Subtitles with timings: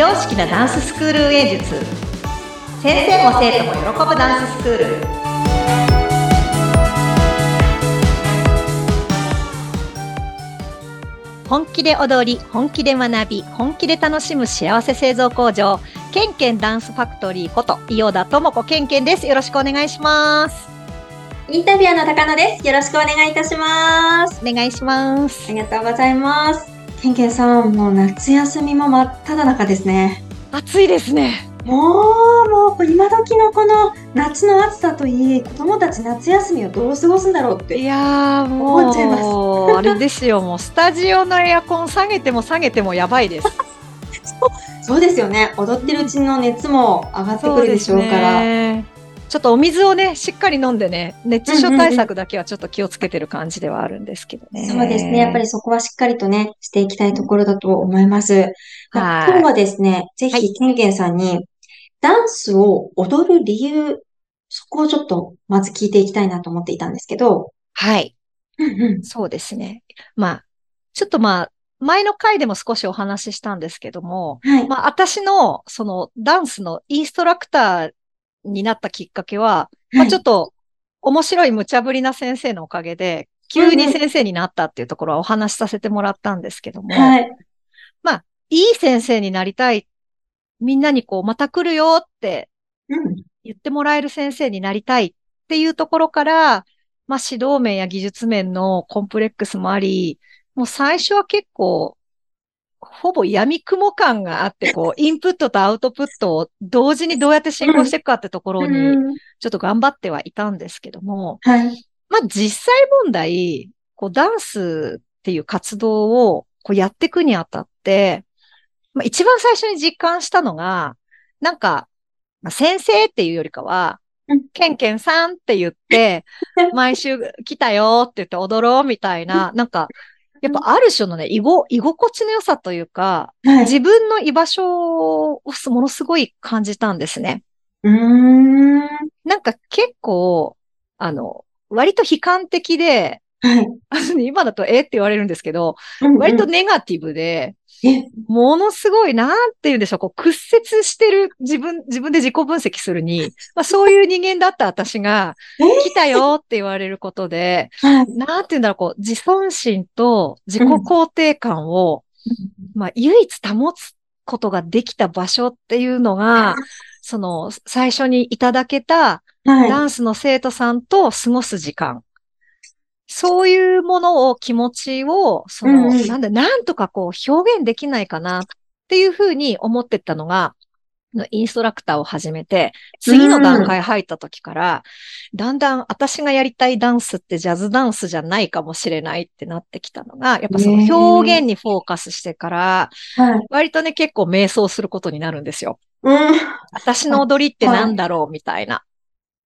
[0.00, 1.74] 常識なダンススクール運営術
[2.82, 4.86] 先生も生徒も喜ぶダンススクール
[11.46, 15.80] 本気で踊り本気で学び本気で楽しむ幸せ製造工場
[16.12, 20.66] ケンケンダンスファクトリーこと伊予田智子ケンケンですよろしくお願いします
[21.50, 22.66] インタビュアーの高野です。
[22.66, 24.40] よろしくお願いいたします。
[24.40, 26.79] お願いしますありがとうございます。
[27.00, 30.22] ケンケンさん、もう夏休みも真っ只中ですね。
[30.52, 32.02] 暑いですねも
[32.46, 37.78] う、もう、今時のこの夏の暑さといい、子供たち夏休みをどう過ごすんだろうって。
[37.78, 43.48] いやーも思っちゃいますうあれですよもうスタジオのエアコン下げても下げてもやばいです
[44.82, 45.54] そうですよね。
[45.56, 48.40] 踊ってるうちの熱も上がってくるでしょうから。
[48.40, 48.84] ね
[49.30, 54.66] ちょっとお水をね、しっかり飲んでね、熱中症対策だけはちょっと気をつけてる感じではあるんですけどね。
[54.68, 55.18] そうですね。
[55.18, 58.52] やっぱりそこはしっかりとね、していきたいところだと思います。
[58.92, 61.46] まあはい今日はですね、ぜはいひケンケンさんに、
[62.00, 64.02] ダンスを踊る理由、
[64.48, 68.16] そこをちょっとまず聞いていきたいなと思っていたんですけど、はい。
[68.58, 69.02] うんうん。
[69.04, 69.84] そうですね。
[70.16, 70.44] まあ、
[70.92, 74.66] ちょっとまあ、前の回でも少しお話ししたんですけども、はい。
[74.68, 77.90] まあ、私の、その、ダンスのインストラクター
[78.44, 80.52] になったきっかけは、まあ、ちょっと、
[81.02, 87.30] 面白い無茶ぶりな先生のおかげで、急に先生になったっていうところはお話しさせてもらったんですけども、はい。
[88.50, 89.86] いい先生になりたい。
[90.58, 92.50] みんなにこう、また来るよって
[92.88, 93.16] うん。
[93.44, 95.14] 言ってもらえる先生になりたいっ
[95.48, 96.66] ていうところから、
[97.06, 100.18] まあ指導面や技術面のコンプレックスもあり、
[100.54, 101.96] もう最初は結構、
[102.80, 111.66] ほぼ闇雲感があって、こう、 インプットとアウトプットを同時にどうやって進行していくかってところに、うんちょっと頑張ってはいたんですけども、はい。
[112.10, 118.26] まあ実際問題、こうダンスっていう活動をこうやっていくにあたって、
[118.92, 120.96] まあ一番最初に実感したのが、
[121.40, 121.88] なんか、
[122.42, 123.98] まあ、先生っていうよりかは
[124.30, 126.24] うん、ケンケンさんって言って、
[126.72, 129.88] 毎週来たよって言って踊ろうみたいな、なんか、
[130.40, 131.68] やっぱある種のね、居心
[132.10, 133.64] 地の良さというか、はい。
[133.64, 137.42] 自分の居場所をものすごい感じたんですね。
[137.82, 138.78] うーん。
[139.24, 140.56] なんか結構、
[140.98, 143.68] あの、割と悲観的で、はい。
[144.26, 155.88] 今だとえって言われるんですけど、うんうん割とネガティブで、え、ものすごい、なんて言うんでしょう、こう屈折してる自分、自分で自己分析するに、まあそういう人間だった私が、え？
[155.88, 158.06] 来たよって言われることで、はい。
[158.16, 162.04] なんて言うんだろう、こう、自尊心と自己肯定感を、
[162.74, 163.94] まあ唯一保つ
[164.26, 166.56] ことができた場所っていうのが、
[167.00, 169.70] その、最初にいただけた、はい。
[169.70, 172.02] ダンスの生徒さんと過ごす時間。
[173.12, 178.42] そういうものを、気持ちを、その、うんうんなんだ、なんとかこう表現できないかなっ
[178.86, 180.54] ていうふうに思ってったのが、
[181.12, 184.84] のインストラクターを始めて、次の段階入った時から、
[185.34, 193.46] だんだん私がやりたいダンスってジャズダンスじゃないかもしれないってなってきたのが、やっぱその表現にフォーカスしてから、はい。
[193.50, 195.80] 割とね、結構瞑想することになるんですよ。
[196.04, 196.18] うん。
[196.70, 198.84] 私の踊りってなんだろうみたいな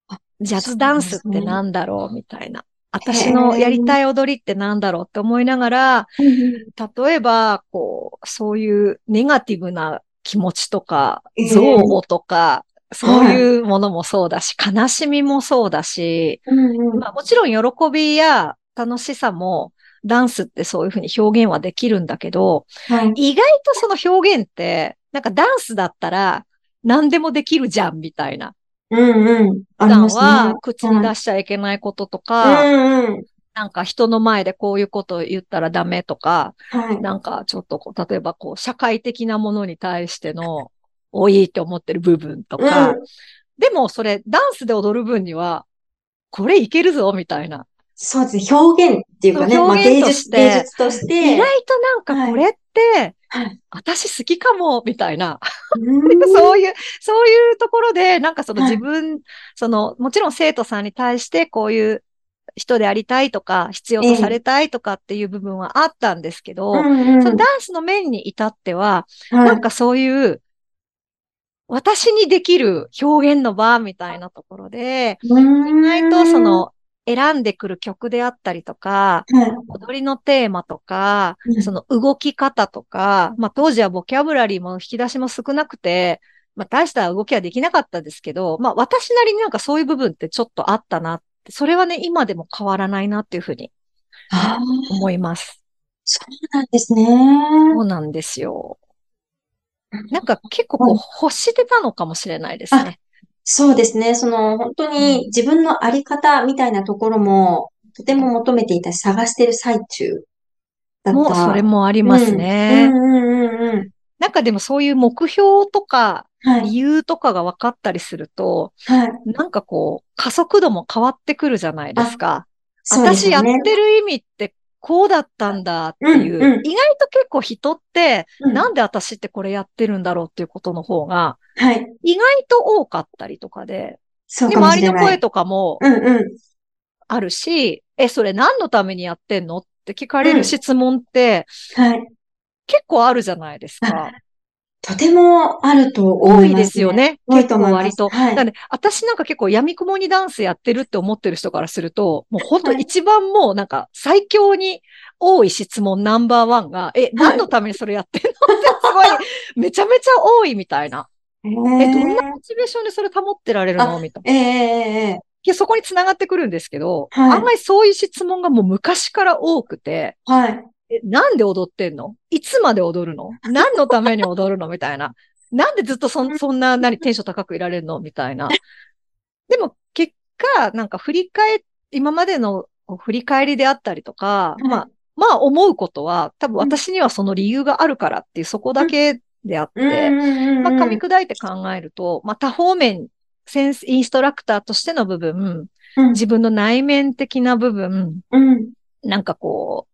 [0.07, 0.19] あ。
[0.39, 2.63] ジャズダンスってなんだろうみたいな。
[2.95, 16.41] 私のやりたい踊りってなんだろうって思いながら、例えば、こう、そういうネガティブな気持ちとかええ、憎悪とか、そういうものもそうだし、悲しみもそうだし。
[16.99, 19.73] まあもちろん喜びや楽しさも、
[20.05, 23.31] ダンスってそういうふうに表現はできるんだけど、はい。
[23.31, 26.45] 意外とその表現って、なんかダンスだったら
[26.83, 28.53] 何でもできるじゃんみたいな。
[28.91, 29.63] うんうん。
[29.77, 33.25] あ普段は口に出しちゃいけないこととか、うんうん。
[33.53, 37.01] なんか人の前でこういうことを言ったらダメとか、はい。
[37.01, 40.71] なんかちょっとこう、例えばこう、社会的なものに対しての、
[41.11, 43.03] 多いって思ってる部分とか、うん
[43.57, 45.65] でもそれダンスで踊る分には、
[46.29, 47.65] これいけるぞみたいな。
[47.95, 48.57] そうですね。
[48.59, 51.35] 表現っていうかね、芸術、として芸術として。
[51.35, 53.14] 意外となんかこれって、はい。
[53.69, 55.39] 私好きかも、みたいな。
[55.77, 56.33] うん。
[56.33, 58.71] そういう、そういうところで、なんかそのはい。
[58.71, 59.19] 自分、
[59.55, 62.03] その、もちろん生徒さんに対してこういう
[62.55, 67.23] 人でありたいとか、必要とされたいとかっていう部分はあったんですけど、うんうん。
[67.23, 69.47] そのダンスの面に至っては、はい。
[69.49, 70.41] なんかそういう、
[71.67, 76.71] 私にできる表現の場みたいなところで、意外とそ、の、
[77.07, 86.21] 選んでくる曲であったりとか、はい踊りのテーマとかう、んその動き方とか、まあ当時はボキャブラリーも引き出しも少なくて、
[86.55, 93.71] まあ大した動きはできなかったですけど、まあ私なりになんかそういう部分ってちょっとあったなって、それはね、今でも変わらないなっていうふうに
[94.89, 95.61] 思います。
[96.03, 97.05] そうなんですね。
[97.05, 98.79] そうなんですよ。
[100.11, 102.99] なんか結構こう欲してたのかもしれないですね。
[103.45, 104.15] そうですね。
[104.15, 110.23] その、本当に自分のあり方みたいなところも、とても求めていたし、探してる最中だっ
[111.03, 111.13] た。
[111.13, 112.89] もうそれもありますね。
[112.91, 113.89] うんうんうんうん。
[114.19, 116.69] なんかでもそういう目標とかはい。
[116.69, 119.11] 理由とかが分かったりすると、はい。
[119.25, 122.45] なんかこう加速度も変わってくるじゃないですか。
[122.83, 123.43] す私やっ。
[123.43, 131.95] てる意味ってこうだったんだっていう、うんうん意外と結構人って、うんなんで私ってこれやってるんだろうっていうことの方が、はい。
[132.03, 134.87] 意外と多かったりとかで、で、そうかも周り。
[134.87, 136.37] の声とかもうんうん。
[137.07, 142.07] あるし、え、それ何のためにやってんのって聞かれうんる質問ってはい。
[142.67, 144.11] 結構あるじゃないですか。
[144.81, 146.47] とてもあると思います、ね。
[146.49, 147.19] 多いですよね。
[147.25, 148.09] 多い結と思構割と。
[148.09, 154.83] はいなんで、私なんか結構闇雲にダンスやってるって思ってる人からすると、もう本当はい一番もうなんか最強に
[155.19, 159.05] 多い質問ナンバーワンが、え、何のためにそれやってんのってすごい、
[159.55, 161.07] めちゃめちゃ多いみたいな。
[161.45, 164.31] ええ、どんなモチベーションでそれ保ってられるのみたいな。
[164.31, 165.19] ええ
[165.53, 167.37] そこに繋がってくるんですけど、はい。
[167.37, 170.65] 案外そういう質問がもう昔から多くて、はい。
[170.89, 172.15] え、なんで踊ってんの？
[172.29, 173.29] いつまで踊るの？
[173.43, 174.67] 何のために踊るの？
[174.69, 175.13] みたいな。
[175.51, 177.99] なんでずっとそんそんな、何、テンション高くいられるの？
[177.99, 178.49] みたいな。
[179.47, 182.65] でも、結果、なんか振り返、今までの
[182.99, 184.63] 振り返りであったりとか、い。
[184.63, 190.09] まあ、まあ思うことは、多分私にはその理由があるからっていうそこだけであって。
[190.09, 193.07] まあ、噛み砕いて考えると、まあ、多方面、
[193.45, 195.65] センス、インストラクターとしての部分、うん
[196.11, 198.73] 自分の内面的な部分、うん。
[199.01, 199.93] なんかこう、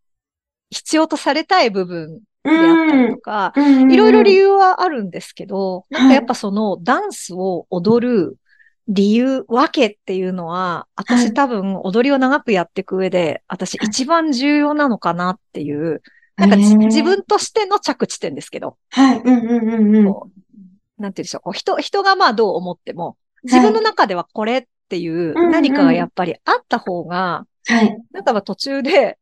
[0.71, 3.91] 必要とされたい部分であったりとか、うん。
[3.91, 4.41] いろいろ理由。
[4.41, 8.37] 由はあるんですけど、なんかやっぱそのダンスを踊る
[8.87, 16.01] 理由、わけっていうのは、はい私多分踊りを長くやっていく上で、私一番重要なのかなっていう、
[16.41, 19.21] なんかじへー自分としての着地点ですけど、はい。
[19.21, 20.05] うんうんうんうん。
[20.05, 27.97] こうなんて言うんでしょう、こう人、人がまあどう思っても、自分の中ではこれっていううんうん何かがやっぱりあった方が、はい。
[28.11, 29.17] なんかまあ途中で、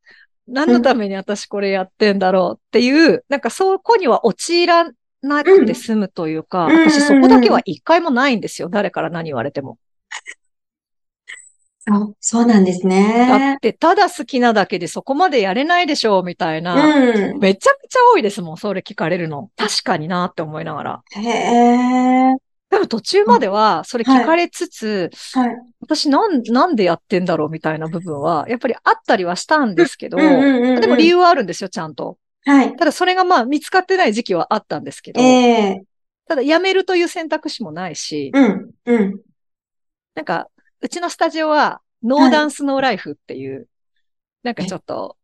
[0.48, 4.90] 何のために私これやってんだろうっていう、なんかそこには陥ら
[5.22, 8.70] なくて済むというか、うん私そこだけは一回もないんですよ。
[8.70, 9.78] 誰から何言われても。
[11.80, 13.60] そう、そうなんですだねっ。
[13.60, 16.76] て、ただ好きなだけでそこまでやれないでしょうみたいな。
[16.76, 17.40] うん。
[17.40, 19.50] めちゃくちゃ多いですもん、それ聞かれるの。
[19.56, 21.04] 確かになって思いながら。
[21.16, 22.36] へえ。
[22.70, 25.56] でも途中までは、それ聞かれつつ、はい。
[25.82, 32.18] 私なん、なんでやってんだろうみたいな部分は、やっぱりあったりはしたんですけど、うんでも理由はあるんですよ、ちゃんと。
[32.46, 32.76] はい。
[32.76, 35.84] ただそれがまあ見つかってない時期はあったんですけど、ええ。
[36.28, 38.72] ただ辞めるという選択肢もないし、うん。
[38.86, 39.22] うん。
[40.16, 40.48] なんか、
[40.82, 43.68] うちのスタジオは、ノーダンスノーライフっていう、
[44.44, 45.18] なんかちょっと、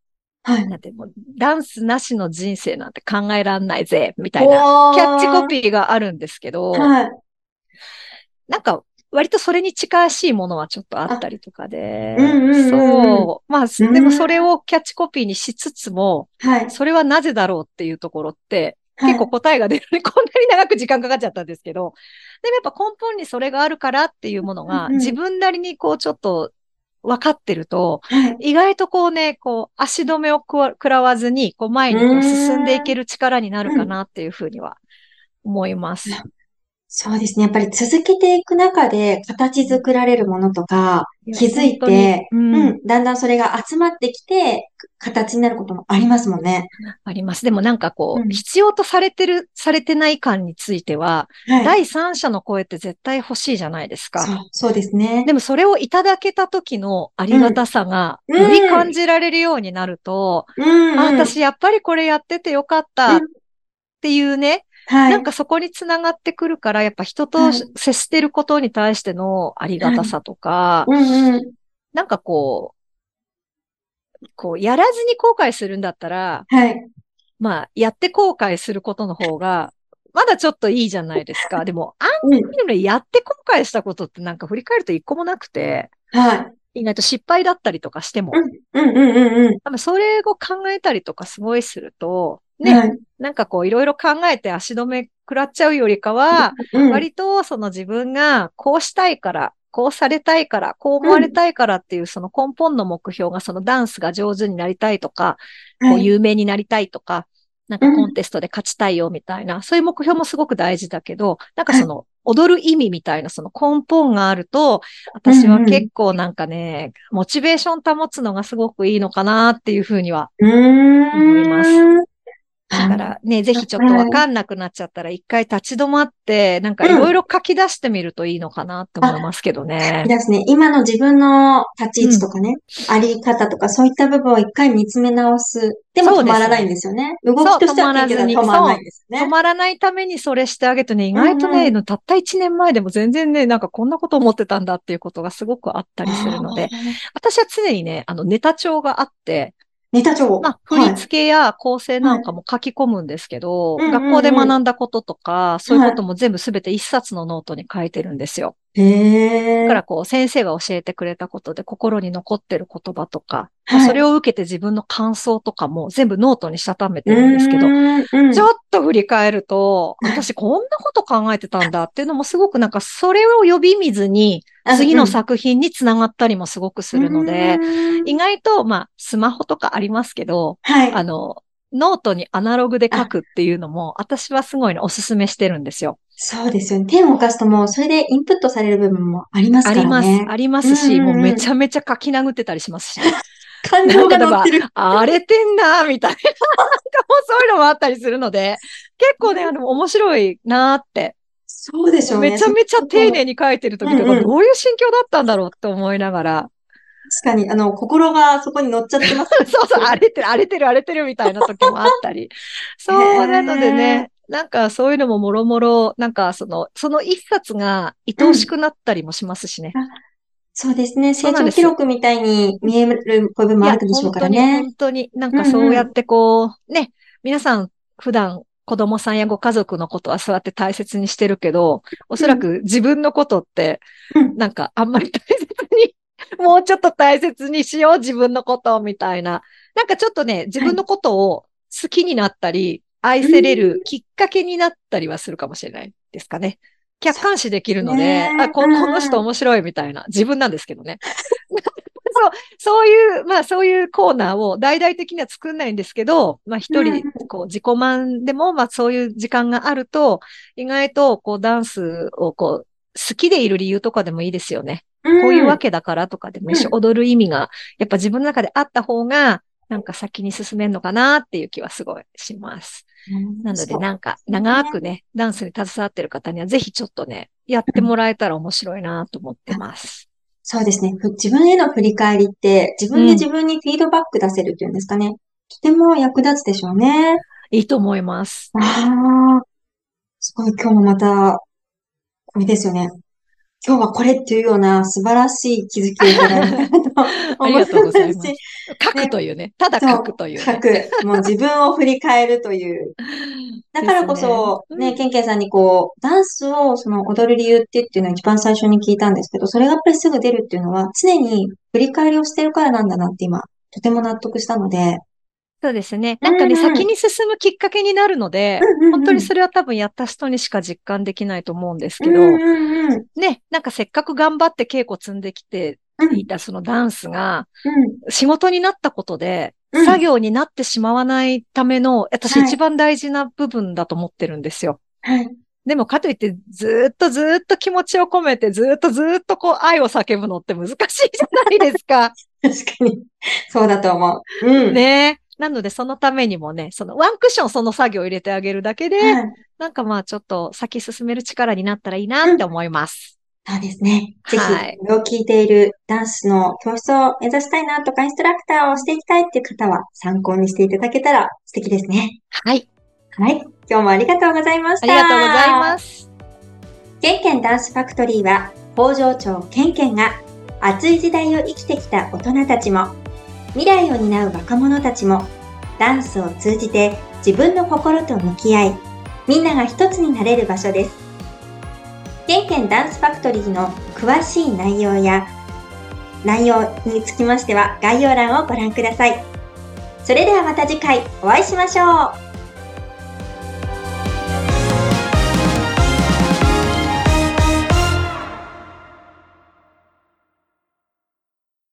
[0.43, 0.67] はい。
[0.67, 7.11] なんてもう、ダンスなしの人生なんて考えらんないぜ、みたいな、キャッチコピピーがあるんですけど、はい。
[8.47, 13.51] なんか、割とそれに近しいものはちょっとあったりとかで、うんうんうんうんそう。
[13.51, 16.69] まあ、うんでもそれをキャッチコピーにしつつも、はい。
[16.69, 19.87] それはなぜだろうっていうところって、はい結構答えが出る。
[19.91, 21.93] の にこんなに長く時間かかっちゃったんですけど、
[22.41, 26.51] でもやっぱ根本にそれがあるからっていうものが自分なりにこうちょっと
[27.03, 28.49] 分かってると、はい。
[28.49, 34.77] 意外とこうね、こう足止めを食らわずに、こう前にこう進んでいける力になるかなっていうふうには
[35.43, 36.09] 思います。
[36.87, 37.43] そうですね。
[37.43, 41.05] やっぱり続けていく中で形作られるものとか、
[41.37, 42.69] 気づいて、ううん。
[42.69, 44.69] ん、だんだんそれが集まってきて、
[45.05, 46.67] 形になることもありますもんね。
[47.03, 47.45] あります。
[47.45, 51.63] でもなんかこう、うん必要とされてる、されてない感については、はい。
[51.63, 54.25] 第三者の声って絶対欲しいじゃないですか。
[54.25, 55.23] そう、そうですね。
[55.25, 61.15] でもそれをいただけた時のありがたさが、うんより感じられるようになると、うん、あ、うん。
[61.17, 63.19] 私やっぱりこれやっててよかったっ
[64.01, 65.11] ていうね、はい。
[65.11, 71.51] なんかそこにつながってくるから、やっぱ人とはい接してることに対してのありがたさとか、うんうん。
[71.93, 72.74] なんかこう、
[74.35, 76.87] こう、やらずに後悔するんだったら、はい。
[77.39, 79.73] まあ、やって後悔することの方が、
[80.13, 81.65] まだちょっといいじゃないですか。
[81.65, 82.41] でも、案うん。
[82.41, 86.79] 外ね、やって後悔したことってなんか振り返ると一個もなくて、はい。
[86.79, 89.59] 意外と失敗だったりとかしても、うんうんうんうん。
[89.59, 92.99] 多分それを考えたりとかすごいすると、ね、はい。
[93.19, 96.91] なんかこういろいろ考えて足止め食らっちゃうよりかは、うん。
[96.91, 105.35] 割とその自分がこうしたいから、こうされたいから、こう思われたいからっていうその根本の目標がそのダンスが上手になりたいとか、
[105.81, 105.95] こはい。
[105.95, 107.27] う有名になりたいとか、
[107.67, 114.79] なんかコンテストで勝ちたいよみたいな、そういう目標もすごく大事だけど、なんかその踊る意味みたいなその根本があると、
[115.13, 120.31] 私は結構なんかね、モチベーション保つのがすごくいいのかなっていうふうには。
[120.39, 122.14] 思います
[122.67, 130.03] だから、ね、ぜひちょっとわかんなくなっちゃったら、一回立ち止まって、なんかいろいろ書き出してみるといいのかなって思いますけどね。
[130.07, 130.43] ですね。
[130.47, 132.55] 今の自分の立ち位置とかね、
[132.89, 135.79] あり方とかそういった部分を一回見つめ直す。
[135.93, 137.15] でも止まらないんですよね。
[137.23, 139.25] 動きとしては結局止まらないんですよね。
[139.25, 146.69] 止まらないためにそれしてあげるとね、意外とね、うんたった1年前でも全然ね、なんかこんなこと思ってたんだっていうことがすごくあったりするので、
[147.13, 149.53] 私は常にね、あのネタ帳があって、
[149.95, 150.41] ネタ帳。
[150.41, 158.57] まあ、振り付けや構成なんかも書き込むんですけど、はい学校で学んだこととか、そういうことも全部すべて一冊のノートに書いてるんですよ。
[158.73, 159.61] へえ。
[159.63, 174.43] だからこう、先生が教えてくれたことで心に残ってる言葉とか、はいそれを受けて自分の感想とかも全部ノートにしたためてるんですけど、うんちょっと振り返ると、私こんなこと考えてたんだっていうのもすごくなんかそれを呼び水に
[174.77, 180.91] 次の作品につながったりもすごくするので、うん意外とまあスマホとかありますけど、はい。
[180.93, 181.43] あの、
[181.73, 185.99] ノートにアナログで書くっていうのも私はすごいねおすすめしてるんですよ。
[186.17, 186.85] そうですよね。
[186.85, 190.25] 手を動かすともう、それでインプットされる部分もありますからありますね。。
[190.29, 193.01] ありますし、うんうんうんもうめちゃめちゃ書き殴ってたりしますし。
[193.69, 194.63] 感情が乗ってる。
[194.73, 196.17] 荒れてんなみたいな。
[196.17, 196.31] なんか
[197.09, 198.57] もうそういうのもあったりするので、
[198.97, 201.14] 結構ね、あの、面白いなって。
[201.45, 202.31] そうでしょうね。
[202.31, 206.49] めちゃめちゃ丁寧に書いてる時とか、うんうんどういう心境だったんだろうって思いながら、
[207.23, 209.31] 確かに、あの、心がそこに乗っちゃってます。
[209.45, 212.29] そうそう、荒れてる、荒れてる、荒れてるみたいな時もあったり。
[212.77, 219.73] そう、なのでね、なんかそういうのももろもろ、なんかその、その一冊が愛おしくなったりもしますしね。
[220.53, 221.13] そうですね。
[221.13, 224.61] 成そうですよ長記録みたいに見える部分もあるでしょうからね。
[224.63, 226.91] 本当に、本当に、なんかそうやってこう、ね、
[227.23, 233.79] 皆さん普段子供さんやご家族のことはそうやって大切にしてるけど、おそらく自分のことって
[234.15, 235.95] うん、なんかあんまり大切に、
[236.43, 239.41] もうちょっと大切にしよう、自分のことをみたいな。
[239.75, 241.45] なんかちょっとね、自分のことを
[241.81, 246.57] 好きになったり、愛せれるきっかけになったりはするかもしれないですかね。
[246.99, 250.97] 客観視できるので、ねあこ、の人面白いみたいな、自分なんですけどね。
[252.11, 260.19] そう、そういう、まあそういうコーナーを大々的には作んないんですけど、まあ一人う、こう自己満でも、まあそういう時間があると、
[260.55, 264.85] 意外とこうダンスをこう、好きでいる理由とかでもいいですよね。
[265.03, 272.85] ここういうわけだからとかでもいいし、踊る意味が、やっぱ自分の中であった方が、なんか先に進めるのかなっていう気はすごいします。
[273.43, 280.09] なので、なんか、長くね、ダンスに携わってる方には、ぜひちょっとね、やってもらえたら面白いなと思ってます。
[280.47, 280.93] そうですね。
[280.99, 285.15] ふ自分への振り返りって、自分で自分にフィードバック出せるっていうんですかね。
[285.49, 287.17] とても役立つでしょうね。
[287.49, 288.51] いいと思います。
[288.53, 289.41] ああ、
[290.19, 291.39] すごい今日もまた、
[292.27, 292.89] これですよね。
[293.67, 297.01] 今日はこれっていうような素晴らしい気づきをいただいたなと
[297.43, 298.35] ありがとうございます思し
[298.81, 299.53] 書くというね。
[299.57, 300.43] ただ書くという、ね。
[300.43, 301.05] 書く。
[301.05, 302.93] もう自分を振り返るという。
[303.73, 313.41] だからこそ、ね、ケンケンさんにこう、ダンスをその踊る理由ってっていうのを一番最初に聞いたんですけど、それがやっぱりすぐ出るっていうのは、常に振り返りをしてるからなんだなって今、
[313.71, 314.99] とても納得したので。
[315.65, 316.19] そうですね。
[316.21, 318.59] なんかね、うんうん先に進むきっかけになるので、
[318.91, 323.05] 本当にそれは多分やった人にしか実感できないと思うんですけど、うんうんうん。
[323.19, 334.79] ね、なんかせっかく頑張って稽古積んできてうんいたそのダンスがうん仕事になったことで、うん作業になってしまわないための、私はい一番大事な部分だと思ってるんですよ。
[335.01, 335.35] はい。
[335.65, 342.13] でもかといってずーっとずーっと気持ちを込めてずーっとずーっとこう愛を叫ぶのって難しいじゃないですか。
[342.41, 343.03] 確かに。
[343.49, 344.47] そうだと思う。
[344.47, 344.73] うん。
[344.73, 349.33] ねなのでそのためにもね、そのワンクッションその作業を入れてあげるだけで、はい。
[349.57, 353.19] なんかまあちょっと先進める力になったらいいなって思います。
[353.47, 354.15] そうですね。
[354.27, 362.21] ぜひ、はいこれを聞いているダンスの教室を目指したいなとか、インストラクターをしていきたいっていう方は参考にしていただけたら素敵ですね。
[362.29, 362.67] はい。
[363.11, 363.45] はい。
[363.69, 364.91] 今日もありがとうございました。
[364.91, 366.09] ありがとうございます。
[367.01, 370.11] ケンケンダンスファクトリーは、工場長ケンケンが
[370.59, 372.87] 熱い時代を生きてきた大人たちも、
[373.55, 375.25] 未来を担う若者たちも、
[375.79, 378.75] ダンスを通じて自分の心と向き合い、
[379.27, 380.95] みんなが一つになれる場所です。
[382.27, 385.27] ケンケンダンスファクトリーの詳しい内容や、
[386.25, 389.23] 内容につきましては概要欄をご覧ください。
[390.03, 392.24] それではまた次回お会いしましょう。